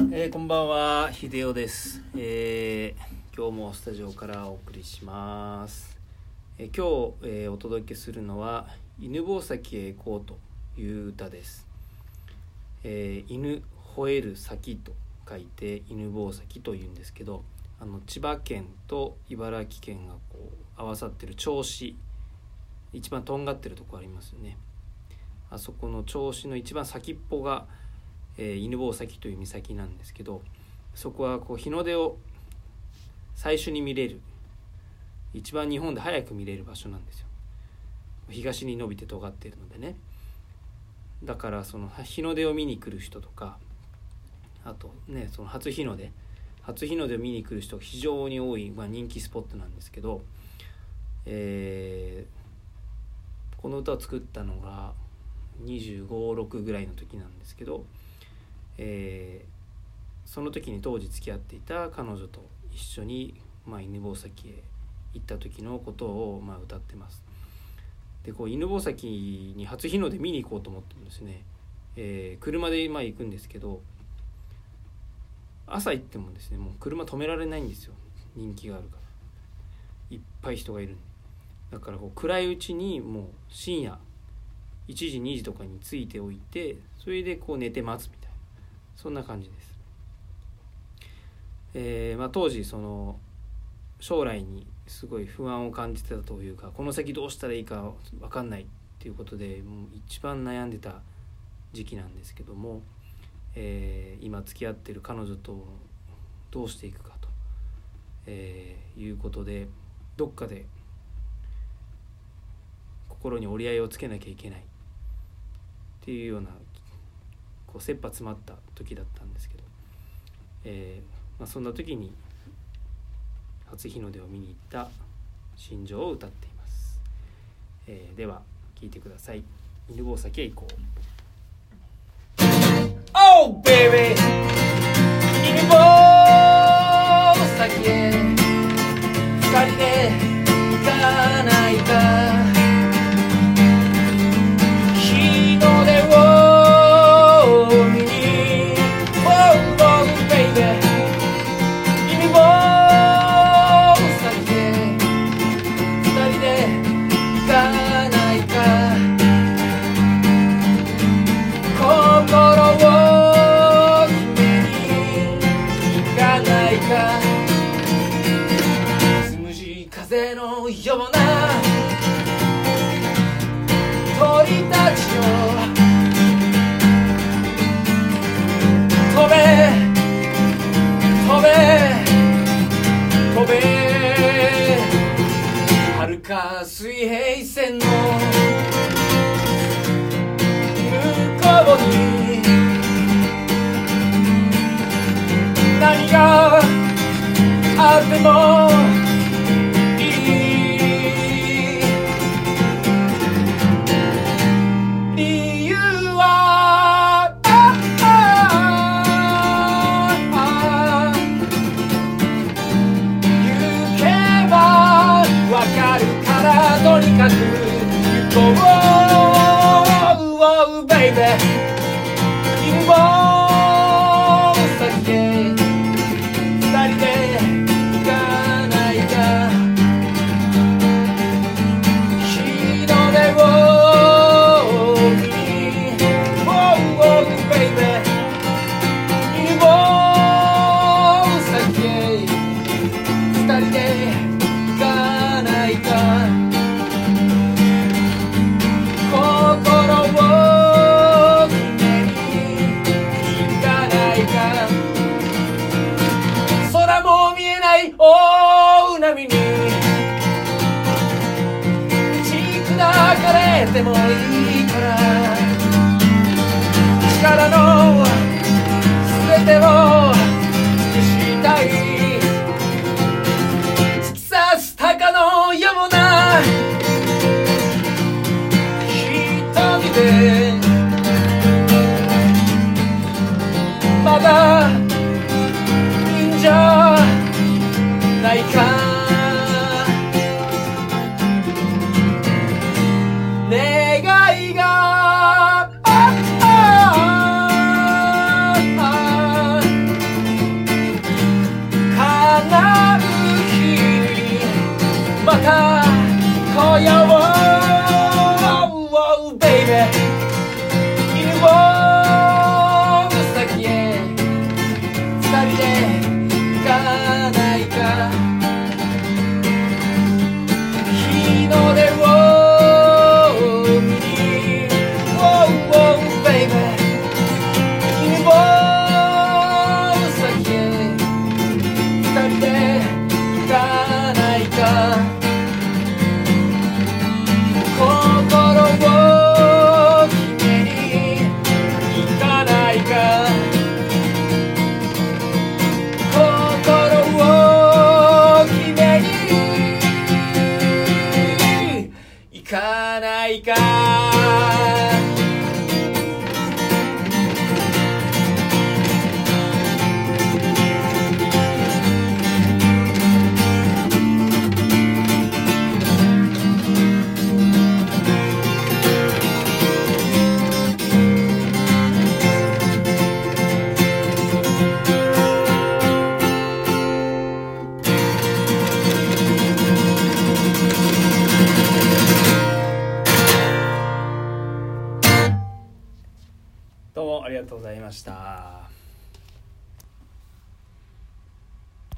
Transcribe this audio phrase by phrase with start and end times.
[0.00, 5.98] えーこんばんは秀夫です、えー今日もスタジオからお送りします、
[6.56, 8.68] えー今日、えーお届けするのは
[9.00, 10.38] 「犬吠埼へ行こう」と
[10.80, 11.66] いう歌です、
[12.84, 13.62] えー犬
[13.96, 14.92] 吠える先と
[15.28, 17.42] 書いて犬吠埼というんですけど
[17.80, 20.20] あの千葉県と茨城県がこ
[20.78, 21.96] う合わさってる銚子
[22.92, 24.56] 一番とんがってるとこありますよね。
[25.50, 27.66] あそこの銚子の一番先っぽが
[28.38, 30.40] えー犬吠埼という岬なんですけど
[30.94, 32.16] そこはこう日の出を
[33.34, 34.20] 最初に見れる
[35.34, 37.26] 一番日本で早く見れる場所なんですよ。
[38.30, 39.96] 東に伸びて尖っているのでね。
[41.22, 43.58] だからその日の出を見に来る人とか
[44.64, 46.12] あとねその初日の出
[46.62, 50.22] 初日の出を見に来る人が非常に多い、まあ、人気スポットなんですけど、
[51.26, 52.38] えー
[53.58, 54.92] この歌を作ったのが
[55.64, 57.84] 2 5 6ぐらいの時なんですけど
[58.78, 59.58] えー
[60.28, 64.62] その時に当時付き合っていた彼女と一緒に、まあ、犬吠埼へ
[65.14, 67.22] 行った時のことを、まあ、歌ってます。
[68.24, 69.06] でこう犬吠埼
[69.56, 71.44] に初日の出見に行こうと思ってもですね、
[71.96, 73.80] えー車でまあ行くんですけど
[75.66, 77.94] 朝行ってもですねもう車止められないんですよ。
[78.36, 78.96] 人気があるか
[80.10, 80.16] ら。
[80.16, 81.00] いっぱい人がいるんで。
[81.72, 83.98] だからこう暗いうちにもう深夜
[84.88, 88.27] 1時2時とかについておいてそれでこう寝て待つみたいな。
[88.98, 89.78] そんな感じです。
[91.74, 93.16] えーまあ、当時その
[94.00, 98.66] 将来にすごい不安を感じてたというかこの先どうしたらいいか分かんないっ
[98.98, 101.02] ていうことでもう一番悩んでた
[101.72, 102.82] 時期なんですけども、
[103.54, 105.64] えー今付き合ってる彼女と
[106.50, 107.28] どうしていくかと、
[108.26, 109.68] えーいうことで
[110.16, 110.66] どっかで
[113.08, 114.62] 心に折り合いをつけなきゃいけないっ
[116.00, 116.48] ていうような
[117.68, 119.62] こう切羽詰まった時だったんですけど、
[120.64, 122.12] えーまあ、そんな時に
[123.70, 124.90] 初日の出を見に行った
[125.56, 127.00] 心情を歌っています、
[127.86, 128.42] えーでは
[128.80, 129.42] 聴いてください
[129.90, 130.74] 「犬吠埼へ行こう」
[133.14, 134.47] Oh baby.
[174.18, 175.22] 鳥たちよ
[179.14, 179.34] 飛べ
[181.26, 181.46] 飛べ
[183.34, 183.50] 飛べ
[185.98, 187.90] 遥か水平線の向
[191.42, 192.42] こうに
[195.80, 196.60] 何が
[197.78, 198.77] あっても
[218.38, 218.78] 行こう
[220.40, 221.22] Oh, baby
[222.64, 223.27] 犬吠
[258.00, 259.26] 大海に。
[259.26, 259.30] 打
[262.22, 262.30] ち
[262.62, 263.94] 砕かれてもい
[264.62, 264.86] いから。
[267.18, 268.04] 力の
[269.36, 269.97] 全てを
[294.38, 294.62] 愛が
[301.96, 303.00] 叶う
[303.50, 303.58] 日
[304.14, 304.38] に
[305.26, 305.82] また
[306.54, 307.17] 今夜を
[387.58, 388.57] ございました。